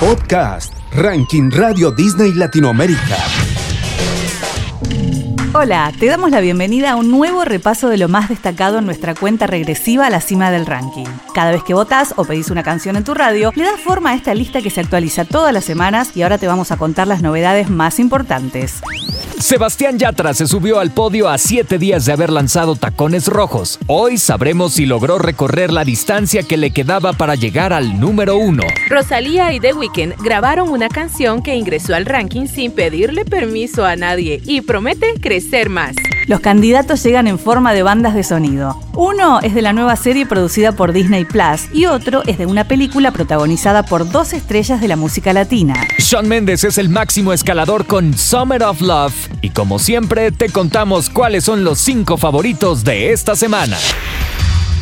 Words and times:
Podcast, 0.00 0.72
Ranking 0.92 1.50
Radio 1.50 1.90
Disney 1.90 2.32
Latinoamérica. 2.32 3.16
Hola, 5.52 5.92
te 5.98 6.06
damos 6.06 6.30
la 6.30 6.38
bienvenida 6.38 6.92
a 6.92 6.96
un 6.96 7.10
nuevo 7.10 7.44
repaso 7.44 7.88
de 7.88 7.98
lo 7.98 8.06
más 8.06 8.28
destacado 8.28 8.78
en 8.78 8.86
nuestra 8.86 9.16
cuenta 9.16 9.48
regresiva 9.48 10.06
a 10.06 10.10
la 10.10 10.20
cima 10.20 10.52
del 10.52 10.66
ranking. 10.66 11.06
Cada 11.34 11.50
vez 11.50 11.64
que 11.64 11.74
votás 11.74 12.14
o 12.16 12.24
pedís 12.24 12.50
una 12.50 12.62
canción 12.62 12.94
en 12.94 13.02
tu 13.02 13.12
radio, 13.12 13.50
le 13.56 13.64
das 13.64 13.80
forma 13.80 14.10
a 14.10 14.14
esta 14.14 14.34
lista 14.34 14.62
que 14.62 14.70
se 14.70 14.80
actualiza 14.80 15.24
todas 15.24 15.52
las 15.52 15.64
semanas 15.64 16.16
y 16.16 16.22
ahora 16.22 16.38
te 16.38 16.46
vamos 16.46 16.70
a 16.70 16.76
contar 16.76 17.08
las 17.08 17.20
novedades 17.20 17.68
más 17.68 17.98
importantes. 17.98 18.80
Sebastián 19.40 19.98
Yatra 19.98 20.34
se 20.34 20.48
subió 20.48 20.80
al 20.80 20.90
podio 20.90 21.28
a 21.28 21.38
siete 21.38 21.78
días 21.78 22.04
de 22.04 22.12
haber 22.12 22.30
lanzado 22.30 22.74
Tacones 22.74 23.28
Rojos. 23.28 23.78
Hoy 23.86 24.18
sabremos 24.18 24.74
si 24.74 24.84
logró 24.84 25.18
recorrer 25.18 25.72
la 25.72 25.84
distancia 25.84 26.42
que 26.42 26.56
le 26.56 26.72
quedaba 26.72 27.12
para 27.12 27.36
llegar 27.36 27.72
al 27.72 28.00
número 28.00 28.36
uno. 28.36 28.64
Rosalía 28.88 29.52
y 29.52 29.60
The 29.60 29.74
Weeknd 29.74 30.16
grabaron 30.22 30.70
una 30.70 30.88
canción 30.88 31.40
que 31.40 31.54
ingresó 31.54 31.94
al 31.94 32.04
ranking 32.04 32.46
sin 32.46 32.72
pedirle 32.72 33.24
permiso 33.24 33.84
a 33.84 33.94
nadie 33.94 34.42
y 34.44 34.60
promete 34.60 35.14
crecer 35.20 35.68
más. 35.70 35.94
Los 36.28 36.40
candidatos 36.40 37.02
llegan 37.02 37.26
en 37.26 37.38
forma 37.38 37.72
de 37.72 37.82
bandas 37.82 38.14
de 38.14 38.22
sonido. 38.22 38.78
Uno 38.94 39.40
es 39.40 39.54
de 39.54 39.62
la 39.62 39.72
nueva 39.72 39.96
serie 39.96 40.26
producida 40.26 40.72
por 40.72 40.92
Disney 40.92 41.24
Plus 41.24 41.72
y 41.72 41.86
otro 41.86 42.22
es 42.26 42.36
de 42.36 42.44
una 42.44 42.68
película 42.68 43.12
protagonizada 43.12 43.82
por 43.82 44.10
dos 44.10 44.34
estrellas 44.34 44.78
de 44.82 44.88
la 44.88 44.96
música 44.96 45.32
latina. 45.32 45.88
Shawn 45.98 46.28
Mendes 46.28 46.64
es 46.64 46.76
el 46.76 46.90
máximo 46.90 47.32
escalador 47.32 47.86
con 47.86 48.12
Summer 48.12 48.62
of 48.62 48.82
Love 48.82 49.14
y 49.40 49.48
como 49.48 49.78
siempre 49.78 50.30
te 50.30 50.50
contamos 50.50 51.08
cuáles 51.08 51.44
son 51.44 51.64
los 51.64 51.78
cinco 51.78 52.18
favoritos 52.18 52.84
de 52.84 53.10
esta 53.10 53.34
semana. 53.34 53.78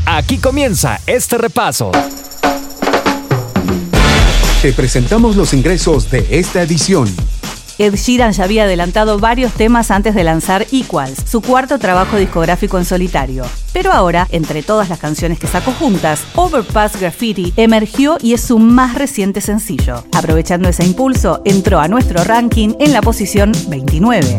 Aquí 0.04 0.38
comienza 0.38 1.00
este 1.06 1.38
repaso. 1.38 1.92
Te 4.62 4.72
presentamos 4.72 5.36
los 5.36 5.54
ingresos 5.54 6.10
de 6.10 6.26
esta 6.28 6.62
edición. 6.62 7.08
Ed 7.78 7.94
Sheeran 7.94 8.32
ya 8.32 8.44
había 8.44 8.64
adelantado 8.64 9.18
varios 9.18 9.52
temas 9.52 9.90
antes 9.90 10.14
de 10.14 10.24
lanzar 10.24 10.66
Equals, 10.72 11.18
su 11.28 11.42
cuarto 11.42 11.78
trabajo 11.78 12.16
discográfico 12.16 12.78
en 12.78 12.84
solitario. 12.84 13.44
Pero 13.72 13.92
ahora, 13.92 14.26
entre 14.30 14.62
todas 14.62 14.88
las 14.88 14.98
canciones 14.98 15.38
que 15.38 15.46
sacó 15.46 15.72
juntas, 15.72 16.22
Overpass 16.34 16.98
Graffiti 16.98 17.52
emergió 17.56 18.16
y 18.20 18.32
es 18.32 18.40
su 18.40 18.58
más 18.58 18.94
reciente 18.94 19.42
sencillo. 19.42 20.04
Aprovechando 20.14 20.68
ese 20.68 20.84
impulso, 20.84 21.42
entró 21.44 21.78
a 21.78 21.88
nuestro 21.88 22.24
ranking 22.24 22.74
en 22.80 22.92
la 22.94 23.02
posición 23.02 23.52
29. 23.68 24.38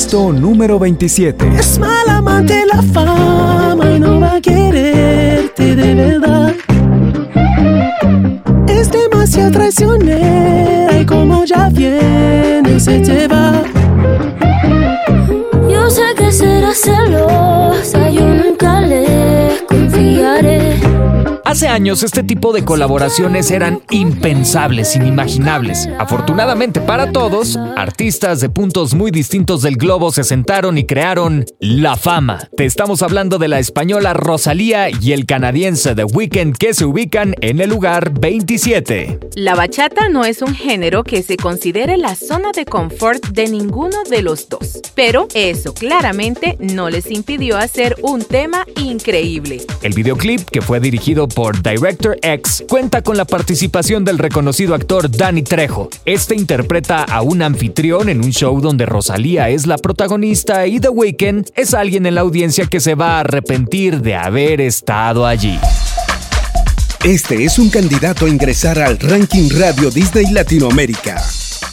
Puesto 0.00 0.32
número 0.32 0.78
27. 0.78 1.46
Es 1.58 1.78
mal 1.78 2.08
amante 2.08 2.59
años 21.70 22.02
este 22.02 22.24
tipo 22.24 22.52
de 22.52 22.64
colaboraciones 22.64 23.50
eran 23.52 23.82
impensables, 23.90 24.96
inimaginables. 24.96 25.88
Afortunadamente 25.98 26.80
para 26.80 27.12
todos, 27.12 27.56
artistas 27.76 28.40
de 28.40 28.48
puntos 28.48 28.94
muy 28.94 29.12
distintos 29.12 29.62
del 29.62 29.76
globo 29.76 30.10
se 30.10 30.24
sentaron 30.24 30.78
y 30.78 30.84
crearon 30.84 31.46
la 31.60 31.96
fama. 31.96 32.48
Te 32.56 32.64
estamos 32.64 33.02
hablando 33.02 33.38
de 33.38 33.46
la 33.46 33.60
española 33.60 34.14
Rosalía 34.14 34.88
y 34.90 35.12
el 35.12 35.26
canadiense 35.26 35.94
The 35.94 36.04
Weeknd 36.04 36.56
que 36.56 36.74
se 36.74 36.84
ubican 36.84 37.34
en 37.40 37.60
el 37.60 37.70
lugar 37.70 38.18
27. 38.18 39.20
La 39.36 39.54
bachata 39.54 40.08
no 40.08 40.24
es 40.24 40.42
un 40.42 40.54
género 40.54 41.04
que 41.04 41.22
se 41.22 41.36
considere 41.36 41.96
la 41.96 42.16
zona 42.16 42.50
de 42.52 42.64
confort 42.64 43.28
de 43.28 43.48
ninguno 43.48 44.02
de 44.10 44.22
los 44.22 44.48
dos, 44.48 44.80
pero 44.96 45.28
eso 45.34 45.72
claramente 45.72 46.56
no 46.58 46.90
les 46.90 47.10
impidió 47.12 47.58
hacer 47.58 47.94
un 48.02 48.24
tema 48.24 48.66
increíble. 48.76 49.62
El 49.82 49.92
videoclip, 49.92 50.48
que 50.50 50.62
fue 50.62 50.80
dirigido 50.80 51.28
por 51.28 51.59
Director 51.62 52.16
X, 52.22 52.64
cuenta 52.68 53.02
con 53.02 53.16
la 53.16 53.24
participación 53.24 54.04
del 54.04 54.18
reconocido 54.18 54.74
actor 54.74 55.10
Danny 55.10 55.42
Trejo. 55.42 55.90
Este 56.04 56.34
interpreta 56.34 57.04
a 57.04 57.22
un 57.22 57.42
anfitrión 57.42 58.08
en 58.08 58.24
un 58.24 58.30
show 58.30 58.60
donde 58.60 58.86
Rosalía 58.86 59.48
es 59.48 59.66
la 59.66 59.76
protagonista 59.76 60.66
y 60.66 60.80
The 60.80 60.88
Weeknd 60.88 61.50
es 61.54 61.74
alguien 61.74 62.06
en 62.06 62.14
la 62.14 62.22
audiencia 62.22 62.66
que 62.66 62.80
se 62.80 62.94
va 62.94 63.16
a 63.16 63.20
arrepentir 63.20 64.00
de 64.00 64.16
haber 64.16 64.60
estado 64.60 65.26
allí. 65.26 65.58
Este 67.04 67.44
es 67.44 67.58
un 67.58 67.70
candidato 67.70 68.26
a 68.26 68.28
ingresar 68.28 68.78
al 68.78 68.98
ranking 68.98 69.48
Radio 69.58 69.90
Disney 69.90 70.26
Latinoamérica. 70.32 71.22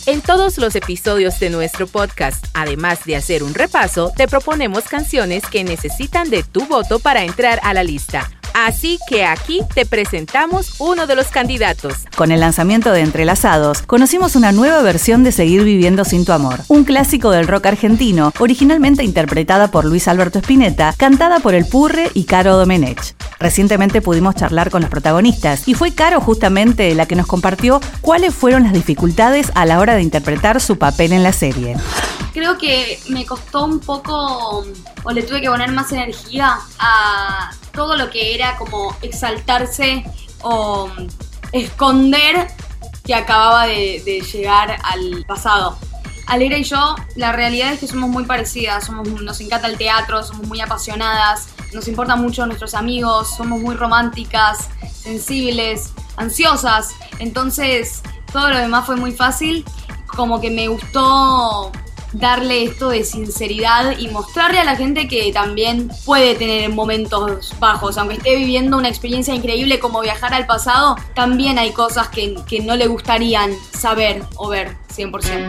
En 0.06 0.22
todos 0.22 0.58
los 0.58 0.76
episodios 0.76 1.38
de 1.40 1.50
nuestro 1.50 1.86
podcast, 1.86 2.46
además 2.54 3.00
de 3.06 3.18
hacer 3.18 3.44
un 3.44 3.54
repaso, 3.54 4.14
te 4.16 4.28
proponemos 4.28 4.86
canciones 4.86 5.44
que 5.46 5.66
necesitan 5.66 6.30
de 6.30 6.44
tu 6.44 6.66
voto 6.66 7.00
para 7.00 7.26
entrar 7.26 7.60
a 7.62 7.74
la 7.74 7.84
lista. 7.84 8.37
Así 8.66 8.98
que 9.08 9.24
aquí 9.24 9.60
te 9.76 9.86
presentamos 9.86 10.78
uno 10.80 11.06
de 11.06 11.16
los 11.16 11.28
candidatos. 11.28 11.94
Con 12.16 12.32
el 12.32 12.40
lanzamiento 12.40 12.92
de 12.92 13.02
Entrelazados, 13.02 13.84
conocimos 13.84 14.36
una 14.36 14.52
nueva 14.52 14.82
versión 14.82 15.24
de 15.24 15.32
Seguir 15.32 15.64
viviendo 15.64 16.04
sin 16.04 16.26
tu 16.26 16.32
amor, 16.32 16.62
un 16.68 16.84
clásico 16.84 17.30
del 17.30 17.48
rock 17.48 17.68
argentino, 17.68 18.34
originalmente 18.40 19.04
interpretada 19.04 19.70
por 19.70 19.86
Luis 19.86 20.08
Alberto 20.08 20.40
Spinetta, 20.40 20.96
cantada 20.98 21.40
por 21.40 21.54
El 21.54 21.68
Purre 21.68 22.10
y 22.16 22.24
Caro 22.24 22.58
Domenech. 22.58 23.16
Recientemente 23.40 24.02
pudimos 24.02 24.34
charlar 24.34 24.72
con 24.72 24.82
los 24.82 24.90
protagonistas 24.90 25.68
y 25.68 25.76
fue 25.76 25.94
Caro 25.94 26.20
justamente 26.20 26.96
la 26.96 27.06
que 27.06 27.16
nos 27.16 27.28
compartió 27.28 27.80
cuáles 28.02 28.34
fueron 28.34 28.64
las 28.64 28.74
dificultades 28.74 29.52
a 29.54 29.68
la 29.68 29.80
hora 29.80 29.94
de 29.94 30.02
interpretar 30.02 30.62
su 30.62 30.80
papel 30.80 31.14
en 31.14 31.22
la 31.22 31.32
serie. 31.32 31.78
Creo 32.34 32.58
que 32.58 33.00
me 33.10 33.24
costó 33.24 33.66
un 33.66 33.80
poco, 33.80 34.66
o 35.04 35.12
le 35.12 35.22
tuve 35.22 35.42
que 35.42 35.48
poner 35.48 35.72
más 35.72 35.92
energía 35.92 36.58
a 36.80 37.52
todo 37.78 37.96
lo 37.96 38.10
que 38.10 38.34
era 38.34 38.58
como 38.58 38.98
exaltarse 39.04 40.04
o 40.42 40.90
esconder 41.52 42.48
que 43.06 43.14
acababa 43.14 43.68
de, 43.68 44.02
de 44.04 44.22
llegar 44.22 44.76
al 44.84 45.24
pasado. 45.28 45.78
Alegra 46.26 46.58
y 46.58 46.64
yo, 46.64 46.96
la 47.16 47.34
realidad 47.34 47.72
es 47.72 47.80
que 47.80 47.88
somos 47.88 48.10
muy 48.10 48.26
parecidas, 48.26 48.84
somos, 48.84 49.08
nos 49.22 49.40
encanta 49.42 49.68
el 49.68 49.78
teatro, 49.78 50.24
somos 50.24 50.48
muy 50.48 50.60
apasionadas, 50.60 51.50
nos 51.72 51.88
importan 51.88 52.20
mucho 52.20 52.48
nuestros 52.48 52.74
amigos, 52.74 53.36
somos 53.38 53.62
muy 53.62 53.76
románticas, 53.76 54.70
sensibles, 54.92 55.94
ansiosas, 56.18 56.96
entonces 57.20 58.02
todo 58.34 58.50
lo 58.50 58.58
demás 58.58 58.88
fue 58.88 58.96
muy 58.96 59.12
fácil, 59.12 59.64
como 60.08 60.42
que 60.42 60.50
me 60.50 60.68
gustó 60.68 61.72
darle 62.14 62.64
esto 62.64 62.90
de 62.90 63.04
sinceridad 63.04 63.98
y 63.98 64.08
mostrarle 64.10 64.60
a 64.60 64.64
la 64.64 64.76
gente 64.76 65.08
que 65.08 65.32
también 65.32 65.90
puede 66.06 66.36
tener 66.36 66.70
momentos 66.70 67.54
bajos, 67.60 67.98
aunque 67.98 68.16
esté 68.16 68.36
viviendo 68.36 68.78
una 68.78 68.90
experiencia 68.90 69.34
increíble 69.34 69.80
como 69.80 70.02
viajar 70.02 70.34
al 70.34 70.46
pasado, 70.46 70.96
también 71.14 71.60
hay 71.60 71.72
cosas 71.72 72.10
que, 72.10 72.36
que 72.48 72.62
no 72.62 72.76
le 72.76 72.88
gustarían 72.88 73.52
saber 73.74 74.24
o 74.36 74.50
ver 74.50 74.78
100% 74.96 75.48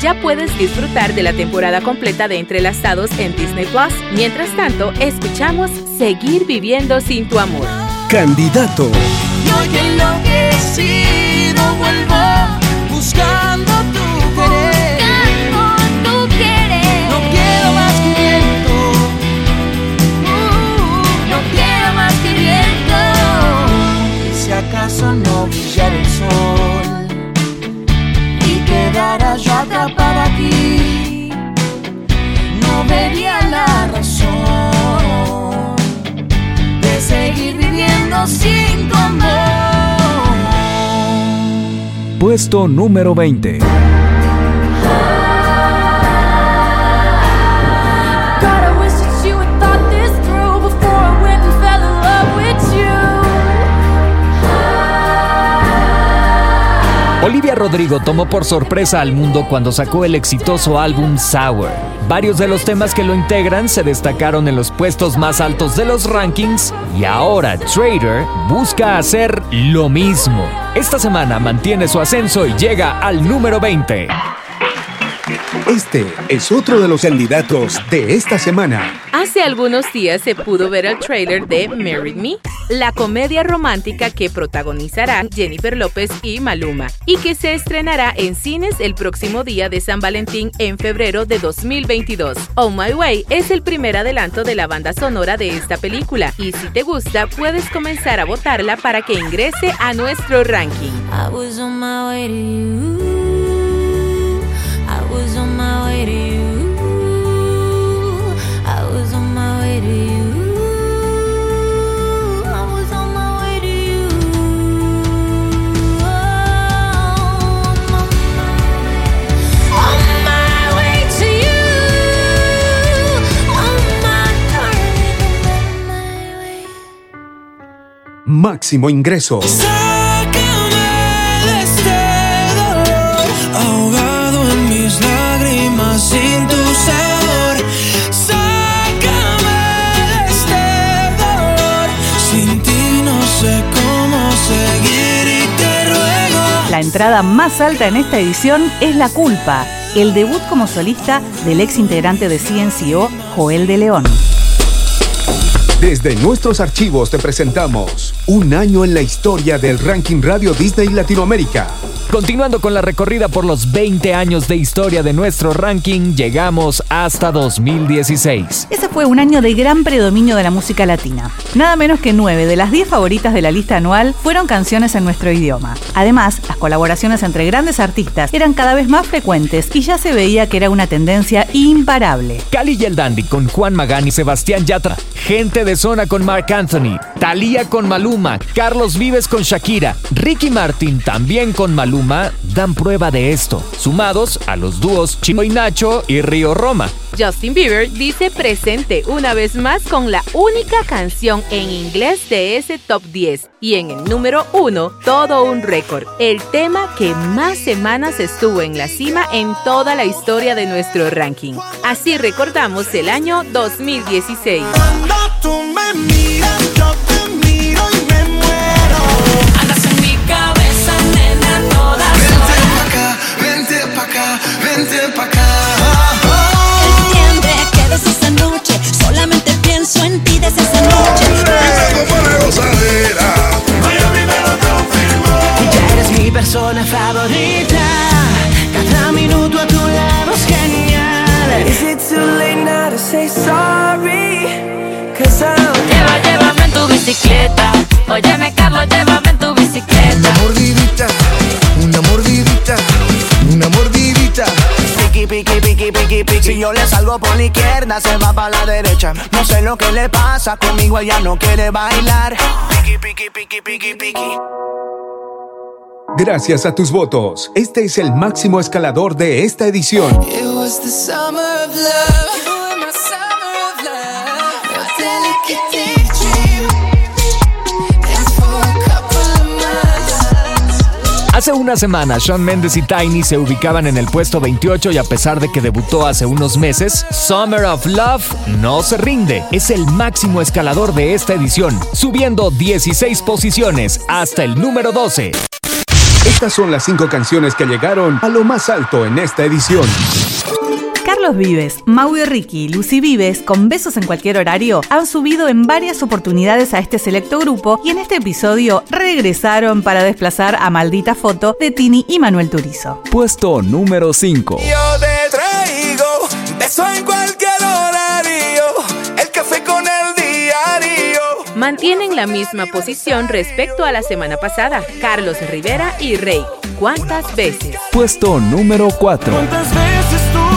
ya 0.00 0.18
puedes 0.22 0.56
disfrutar 0.58 1.14
de 1.14 1.22
la 1.22 1.34
temporada 1.34 1.82
completa 1.82 2.26
de 2.26 2.38
Entrelazados 2.38 3.10
en 3.18 3.36
Disney 3.36 3.66
Plus. 3.66 3.92
Mientras 4.14 4.48
tanto, 4.56 4.92
escuchamos 4.92 5.70
Seguir 5.98 6.46
viviendo 6.46 6.98
sin 7.02 7.28
tu 7.28 7.38
amor. 7.38 7.66
Candidato. 8.08 8.90
Yo 9.44 9.70
que 9.70 9.78
enloquecido 9.80 11.62
vuelvo 11.74 12.14
buscando 12.88 13.49
brillara 25.90 25.98
el 25.98 26.06
sol 26.06 27.06
y 28.46 28.64
quedara 28.64 29.36
yo 29.36 29.52
atrapada 29.52 30.24
aquí, 30.24 31.30
no 32.60 32.84
vería 32.88 33.40
la 33.48 33.88
razón 33.88 35.76
de 36.80 37.00
seguir 37.00 37.56
viviendo 37.56 38.26
sin 38.26 38.88
tu 38.88 38.96
amor. 38.96 39.30
Puesto 42.18 42.68
número 42.68 43.14
20. 43.14 43.58
Olivia 57.22 57.54
Rodrigo 57.54 58.00
tomó 58.00 58.24
por 58.24 58.46
sorpresa 58.46 59.02
al 59.02 59.12
mundo 59.12 59.44
cuando 59.46 59.72
sacó 59.72 60.06
el 60.06 60.14
exitoso 60.14 60.80
álbum 60.80 61.18
Sour. 61.18 61.68
Varios 62.08 62.38
de 62.38 62.48
los 62.48 62.64
temas 62.64 62.94
que 62.94 63.04
lo 63.04 63.14
integran 63.14 63.68
se 63.68 63.82
destacaron 63.82 64.48
en 64.48 64.56
los 64.56 64.70
puestos 64.70 65.18
más 65.18 65.42
altos 65.42 65.76
de 65.76 65.84
los 65.84 66.08
rankings 66.08 66.72
y 66.98 67.04
ahora 67.04 67.58
Trader 67.58 68.24
busca 68.48 68.96
hacer 68.96 69.42
lo 69.52 69.90
mismo. 69.90 70.48
Esta 70.74 70.98
semana 70.98 71.38
mantiene 71.38 71.88
su 71.88 72.00
ascenso 72.00 72.46
y 72.46 72.54
llega 72.54 73.00
al 73.00 73.22
número 73.28 73.60
20. 73.60 74.08
Este 75.66 76.06
es 76.28 76.50
otro 76.50 76.80
de 76.80 76.88
los 76.88 77.02
candidatos 77.02 77.80
de 77.90 78.14
esta 78.14 78.38
semana. 78.38 79.00
Hace 79.12 79.42
algunos 79.42 79.92
días 79.92 80.22
se 80.22 80.34
pudo 80.34 80.70
ver 80.70 80.86
el 80.86 80.98
trailer 80.98 81.46
de 81.46 81.68
Marry 81.68 82.14
Me, 82.14 82.38
la 82.68 82.92
comedia 82.92 83.42
romántica 83.42 84.10
que 84.10 84.30
protagonizarán 84.30 85.28
Jennifer 85.30 85.76
López 85.76 86.10
y 86.22 86.40
Maluma, 86.40 86.88
y 87.06 87.16
que 87.18 87.34
se 87.34 87.54
estrenará 87.54 88.12
en 88.16 88.34
cines 88.34 88.76
el 88.80 88.94
próximo 88.94 89.44
día 89.44 89.68
de 89.68 89.80
San 89.80 90.00
Valentín 90.00 90.50
en 90.58 90.78
febrero 90.78 91.26
de 91.26 91.38
2022. 91.38 92.38
Oh 92.54 92.70
My 92.70 92.92
Way 92.92 93.26
es 93.30 93.50
el 93.50 93.62
primer 93.62 93.96
adelanto 93.96 94.44
de 94.44 94.54
la 94.54 94.66
banda 94.66 94.92
sonora 94.92 95.36
de 95.36 95.56
esta 95.56 95.76
película, 95.76 96.32
y 96.38 96.52
si 96.52 96.68
te 96.68 96.82
gusta, 96.82 97.26
puedes 97.26 97.68
comenzar 97.70 98.20
a 98.20 98.24
votarla 98.24 98.76
para 98.76 99.02
que 99.02 99.14
ingrese 99.14 99.72
a 99.78 99.92
nuestro 99.92 100.44
ranking. 100.44 100.92
Máximo 128.50 128.90
ingreso. 128.90 129.38
ahogado 133.54 134.50
en 134.50 134.68
mis 134.68 135.00
lágrimas 135.00 136.02
sin 136.02 136.48
tu 136.48 136.56
sabor. 136.74 137.56
Sácame 138.10 139.60
de 140.10 140.18
este 140.30 140.62
dolor. 141.22 141.88
Sin 142.28 142.60
ti 142.60 143.02
no 143.04 143.22
sé 143.40 143.62
cómo 143.72 144.32
seguir 144.48 145.28
y 145.28 145.46
te 145.56 145.84
ruego. 145.84 146.70
La 146.70 146.80
entrada 146.80 147.22
más 147.22 147.60
alta 147.60 147.86
en 147.86 147.94
esta 147.94 148.18
edición 148.18 148.62
es 148.80 148.96
La 148.96 149.10
Culpa, 149.10 149.64
el 149.94 150.12
debut 150.12 150.42
como 150.48 150.66
solista 150.66 151.22
del 151.44 151.60
ex 151.60 151.78
integrante 151.78 152.28
de 152.28 152.40
CNCO, 152.40 153.10
Joel 153.36 153.68
de 153.68 153.78
León. 153.78 154.02
Desde 155.80 156.14
nuestros 156.16 156.60
archivos 156.60 157.08
te 157.08 157.18
presentamos 157.18 158.14
un 158.26 158.52
año 158.52 158.84
en 158.84 158.92
la 158.92 159.00
historia 159.00 159.56
del 159.56 159.78
ranking 159.78 160.20
Radio 160.20 160.52
Disney 160.52 160.88
Latinoamérica. 160.88 161.68
Continuando 162.10 162.60
con 162.60 162.74
la 162.74 162.82
recorrida 162.82 163.28
por 163.28 163.44
los 163.44 163.70
20 163.70 164.14
años 164.14 164.48
de 164.48 164.56
historia 164.56 165.04
de 165.04 165.12
nuestro 165.12 165.52
ranking, 165.52 166.16
llegamos 166.16 166.82
hasta 166.88 167.30
2016. 167.30 168.66
Ese 168.68 168.88
fue 168.88 169.04
un 169.04 169.20
año 169.20 169.40
de 169.40 169.54
gran 169.54 169.84
predominio 169.84 170.34
de 170.34 170.42
la 170.42 170.50
música 170.50 170.86
latina. 170.86 171.30
Nada 171.54 171.76
menos 171.76 172.00
que 172.00 172.12
9 172.12 172.46
de 172.46 172.56
las 172.56 172.72
10 172.72 172.88
favoritas 172.88 173.32
de 173.32 173.42
la 173.42 173.52
lista 173.52 173.76
anual 173.76 174.12
fueron 174.20 174.48
canciones 174.48 174.96
en 174.96 175.04
nuestro 175.04 175.30
idioma. 175.30 175.76
Además, 175.94 176.40
las 176.48 176.56
colaboraciones 176.56 177.22
entre 177.22 177.46
grandes 177.46 177.78
artistas 177.78 178.34
eran 178.34 178.54
cada 178.54 178.74
vez 178.74 178.88
más 178.88 179.06
frecuentes 179.06 179.70
y 179.72 179.80
ya 179.82 179.96
se 179.96 180.12
veía 180.12 180.48
que 180.48 180.56
era 180.56 180.68
una 180.68 180.88
tendencia 180.88 181.46
imparable. 181.52 182.40
Cali 182.50 182.76
y 182.76 182.86
el 182.86 182.96
Dandy 182.96 183.22
con 183.22 183.46
Juan 183.46 183.76
Magán 183.76 184.08
y 184.08 184.10
Sebastián 184.10 184.66
Yatra. 184.66 184.96
Gente 185.14 185.64
de 185.64 185.76
zona 185.76 186.06
con 186.06 186.24
Mark 186.24 186.52
Anthony. 186.52 186.98
Thalía 187.20 187.66
con 187.66 187.86
Maluma. 187.86 188.40
Carlos 188.52 188.98
Vives 188.98 189.28
con 189.28 189.42
Shakira. 189.42 189.94
Ricky 190.10 190.50
Martin 190.50 190.98
también 190.98 191.52
con 191.52 191.72
Maluma 191.72 191.99
dan 192.08 192.74
prueba 192.74 193.10
de 193.10 193.32
esto, 193.32 193.62
sumados 193.78 194.38
a 194.46 194.56
los 194.56 194.80
dúos 194.80 195.20
Chino 195.20 195.42
y 195.42 195.48
Nacho 195.48 196.02
y 196.06 196.22
Río 196.22 196.54
Roma. 196.54 196.88
Justin 197.18 197.54
Bieber 197.54 197.90
dice 197.90 198.30
presente 198.30 199.02
una 199.06 199.34
vez 199.34 199.54
más 199.54 199.82
con 199.82 200.10
la 200.10 200.22
única 200.32 200.84
canción 200.86 201.42
en 201.50 201.70
inglés 201.70 202.28
de 202.28 202.56
ese 202.56 202.78
top 202.78 203.02
10 203.12 203.50
y 203.60 203.74
en 203.74 203.90
el 203.90 204.04
número 204.04 204.46
1 204.52 204.92
todo 205.04 205.44
un 205.44 205.62
récord, 205.62 206.06
el 206.18 206.40
tema 206.50 206.94
que 206.96 207.14
más 207.14 207.58
semanas 207.58 208.20
estuvo 208.20 208.62
en 208.62 208.78
la 208.78 208.88
cima 208.88 209.26
en 209.32 209.54
toda 209.64 209.94
la 209.94 210.04
historia 210.04 210.54
de 210.54 210.66
nuestro 210.66 211.10
ranking. 211.10 211.54
Así 211.84 212.16
recordamos 212.16 212.94
el 212.94 213.08
año 213.08 213.42
2016. 213.52 214.62
Yo 256.60 256.72
le 256.74 256.86
salgo 256.86 257.18
por 257.18 257.34
la 257.36 257.44
izquierda, 257.44 258.00
se 258.00 258.16
va 258.18 258.32
para 258.34 258.50
la 258.50 258.66
derecha. 258.66 259.14
No 259.32 259.44
sé 259.44 259.62
lo 259.62 259.76
que 259.78 259.90
le 259.92 260.08
pasa, 260.10 260.58
conmigo 260.58 260.98
ella 260.98 261.18
no 261.20 261.38
quiere 261.38 261.70
bailar. 261.70 262.36
Piqui, 262.68 262.98
piqui, 262.98 263.30
piqui, 263.30 263.62
piqui, 263.62 263.94
piqui. 263.94 264.38
Gracias 266.18 266.66
a 266.66 266.74
tus 266.74 266.90
votos, 266.90 267.50
este 267.54 267.84
es 267.84 267.96
el 267.96 268.12
máximo 268.12 268.60
escalador 268.60 269.16
de 269.16 269.44
esta 269.44 269.66
edición. 269.66 270.22
It 270.22 270.44
was 270.44 270.80
the 270.82 270.90
summer 270.90 271.64
of 271.64 271.74
love. 271.74 272.50
Hace 281.40 281.54
una 281.54 281.74
semana, 281.74 282.18
Shawn 282.18 282.44
Mendes 282.44 282.76
y 282.76 282.82
Tiny 282.82 283.22
se 283.22 283.38
ubicaban 283.38 283.86
en 283.86 283.96
el 283.96 284.04
puesto 284.04 284.40
28 284.40 284.90
y 284.90 284.98
a 284.98 285.04
pesar 285.04 285.40
de 285.40 285.50
que 285.50 285.62
debutó 285.62 286.06
hace 286.06 286.26
unos 286.26 286.58
meses, 286.58 287.06
Summer 287.10 287.64
of 287.64 287.86
Love 287.86 288.30
no 288.58 288.82
se 288.82 288.98
rinde. 288.98 289.42
Es 289.50 289.70
el 289.70 289.86
máximo 289.86 290.42
escalador 290.42 290.92
de 290.92 291.14
esta 291.14 291.32
edición, 291.32 291.80
subiendo 291.94 292.50
16 292.50 293.22
posiciones 293.22 294.02
hasta 294.06 294.44
el 294.44 294.60
número 294.60 294.92
12. 294.92 295.32
Estas 296.26 296.52
son 296.52 296.70
las 296.70 296.84
cinco 296.84 297.08
canciones 297.08 297.54
que 297.54 297.64
llegaron 297.64 298.18
a 298.20 298.28
lo 298.28 298.44
más 298.44 298.68
alto 298.68 299.06
en 299.06 299.18
esta 299.18 299.42
edición. 299.42 299.86
Carlos 301.20 301.36
Vives, 301.36 301.82
Maui 301.84 302.24
Ricky 302.24 302.64
y 302.64 302.68
Lucy 302.70 303.02
Vives, 303.02 303.42
con 303.42 303.68
besos 303.68 303.98
en 303.98 304.06
cualquier 304.06 304.38
horario, 304.38 304.80
han 304.88 305.06
subido 305.06 305.48
en 305.48 305.66
varias 305.66 306.02
oportunidades 306.02 306.72
a 306.72 306.78
este 306.78 306.98
selecto 306.98 307.38
grupo 307.38 307.78
y 307.84 307.90
en 307.90 307.98
este 307.98 308.16
episodio 308.16 308.82
regresaron 308.88 309.82
para 309.82 310.02
desplazar 310.02 310.56
a 310.58 310.70
Maldita 310.70 311.14
Foto 311.14 311.54
de 311.60 311.72
Tini 311.72 312.06
y 312.08 312.18
Manuel 312.18 312.48
Turizo. 312.48 313.02
Puesto 313.10 313.60
número 313.60 314.14
5. 314.14 314.60
Yo 314.60 314.98
te 314.98 315.36
traigo 315.36 316.04
beso 316.58 316.86
en 316.90 317.04
cualquier 317.04 317.50
horario. 317.60 318.64
El 319.20 319.30
café 319.30 319.62
con 319.62 319.84
el 319.84 320.14
diario. 320.16 321.20
Mantienen 321.54 322.16
la 322.16 322.26
misma 322.26 322.64
posición 322.64 323.28
respecto 323.28 323.84
a 323.84 323.92
la 323.92 324.00
semana 324.00 324.38
pasada. 324.38 324.82
Carlos 325.02 325.36
Rivera 325.50 325.94
y 326.00 326.16
Rey. 326.16 326.42
¿Cuántas 326.78 327.36
veces? 327.36 327.76
Puesto 327.92 328.40
número 328.40 328.88
4. 328.98 329.34
¿Cuántas 329.34 329.68
veces 329.68 330.32
tuve 330.32 330.49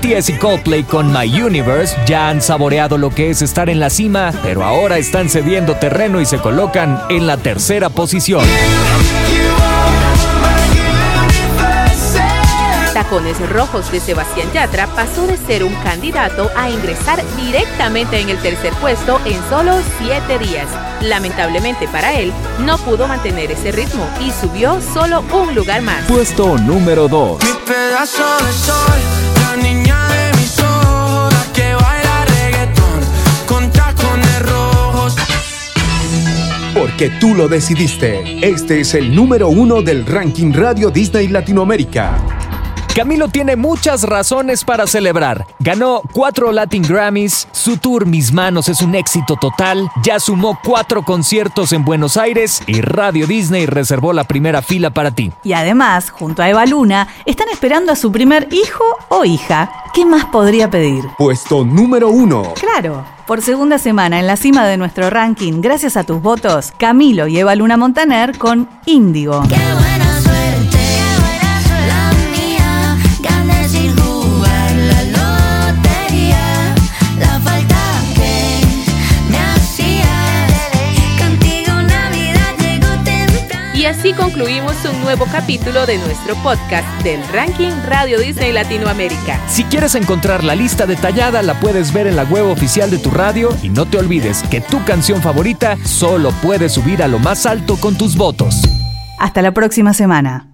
BTS 0.00 0.30
y 0.30 0.32
Coldplay 0.34 0.82
con 0.84 1.12
My 1.12 1.42
Universe 1.42 1.94
ya 2.06 2.30
han 2.30 2.40
saboreado 2.40 2.96
lo 2.96 3.10
que 3.10 3.30
es 3.30 3.42
estar 3.42 3.68
en 3.68 3.80
la 3.80 3.90
cima, 3.90 4.32
pero 4.42 4.64
ahora 4.64 4.96
están 4.96 5.28
cediendo 5.28 5.76
terreno 5.76 6.20
y 6.20 6.26
se 6.26 6.38
colocan 6.38 7.00
en 7.10 7.26
la 7.26 7.36
tercera 7.36 7.90
posición. 7.90 8.44
Tacones 12.94 13.38
Rojos 13.50 13.92
de 13.92 14.00
Sebastián 14.00 14.50
Yatra 14.52 14.86
pasó 14.88 15.26
de 15.26 15.36
ser 15.36 15.64
un 15.64 15.74
candidato 15.76 16.50
a 16.56 16.70
ingresar 16.70 17.22
directamente 17.36 18.20
en 18.20 18.30
el 18.30 18.38
tercer 18.38 18.72
puesto 18.74 19.20
en 19.24 19.40
solo 19.48 19.78
siete 19.98 20.38
días. 20.38 20.66
Lamentablemente 21.02 21.88
para 21.88 22.18
él, 22.18 22.32
no 22.60 22.78
pudo 22.78 23.06
mantener 23.06 23.52
ese 23.52 23.70
ritmo 23.72 24.06
y 24.20 24.30
subió 24.32 24.80
solo 24.80 25.24
un 25.32 25.54
lugar 25.54 25.82
más. 25.82 26.04
Puesto 26.06 26.58
número 26.58 27.06
2. 27.06 27.42
Mi 27.44 27.52
pedazo 27.66 28.24
de 28.44 28.52
sol, 28.52 29.19
que 37.00 37.08
tú 37.08 37.34
lo 37.34 37.48
decidiste. 37.48 38.46
Este 38.46 38.80
es 38.80 38.92
el 38.92 39.14
número 39.14 39.48
uno 39.48 39.80
del 39.80 40.04
ranking 40.04 40.52
Radio 40.52 40.90
Disney 40.90 41.28
Latinoamérica. 41.28 42.39
Camilo 42.94 43.28
tiene 43.28 43.54
muchas 43.54 44.02
razones 44.02 44.64
para 44.64 44.86
celebrar. 44.86 45.46
Ganó 45.60 46.02
cuatro 46.12 46.50
Latin 46.50 46.82
Grammys, 46.82 47.46
su 47.52 47.76
tour 47.76 48.04
Mis 48.04 48.32
Manos 48.32 48.68
es 48.68 48.82
un 48.82 48.96
éxito 48.96 49.36
total, 49.36 49.88
ya 50.02 50.18
sumó 50.18 50.58
cuatro 50.62 51.02
conciertos 51.04 51.72
en 51.72 51.84
Buenos 51.84 52.16
Aires 52.16 52.60
y 52.66 52.80
Radio 52.80 53.28
Disney 53.28 53.66
reservó 53.66 54.12
la 54.12 54.24
primera 54.24 54.60
fila 54.60 54.90
para 54.90 55.12
ti. 55.12 55.30
Y 55.44 55.52
además, 55.52 56.10
junto 56.10 56.42
a 56.42 56.50
Eva 56.50 56.66
Luna, 56.66 57.06
están 57.26 57.48
esperando 57.48 57.92
a 57.92 57.96
su 57.96 58.10
primer 58.10 58.48
hijo 58.50 58.84
o 59.08 59.24
hija. 59.24 59.70
¿Qué 59.94 60.04
más 60.04 60.24
podría 60.24 60.68
pedir? 60.68 61.04
Puesto 61.16 61.64
número 61.64 62.08
uno. 62.10 62.54
Claro, 62.54 63.04
por 63.24 63.40
segunda 63.40 63.78
semana 63.78 64.18
en 64.18 64.26
la 64.26 64.36
cima 64.36 64.66
de 64.66 64.76
nuestro 64.76 65.10
ranking, 65.10 65.60
gracias 65.60 65.96
a 65.96 66.02
tus 66.02 66.20
votos, 66.20 66.72
Camilo 66.76 67.28
y 67.28 67.38
Eva 67.38 67.54
Luna 67.54 67.76
Montaner 67.76 68.36
con 68.36 68.68
Índigo. 68.86 69.44
Así 84.00 84.14
concluimos 84.14 84.74
un 84.86 84.98
nuevo 85.02 85.26
capítulo 85.30 85.84
de 85.84 85.98
nuestro 85.98 86.34
podcast 86.36 86.88
del 87.02 87.22
ranking 87.34 87.70
Radio 87.86 88.18
Disney 88.18 88.50
Latinoamérica. 88.50 89.38
Si 89.46 89.62
quieres 89.64 89.94
encontrar 89.94 90.42
la 90.42 90.54
lista 90.54 90.86
detallada, 90.86 91.42
la 91.42 91.60
puedes 91.60 91.92
ver 91.92 92.06
en 92.06 92.16
la 92.16 92.24
web 92.24 92.46
oficial 92.46 92.90
de 92.90 92.96
tu 92.96 93.10
radio 93.10 93.50
y 93.62 93.68
no 93.68 93.84
te 93.84 93.98
olvides 93.98 94.42
que 94.44 94.62
tu 94.62 94.82
canción 94.86 95.20
favorita 95.20 95.76
solo 95.84 96.30
puede 96.40 96.70
subir 96.70 97.02
a 97.02 97.08
lo 97.08 97.18
más 97.18 97.44
alto 97.44 97.76
con 97.76 97.98
tus 97.98 98.16
votos. 98.16 98.62
Hasta 99.18 99.42
la 99.42 99.52
próxima 99.52 99.92
semana. 99.92 100.49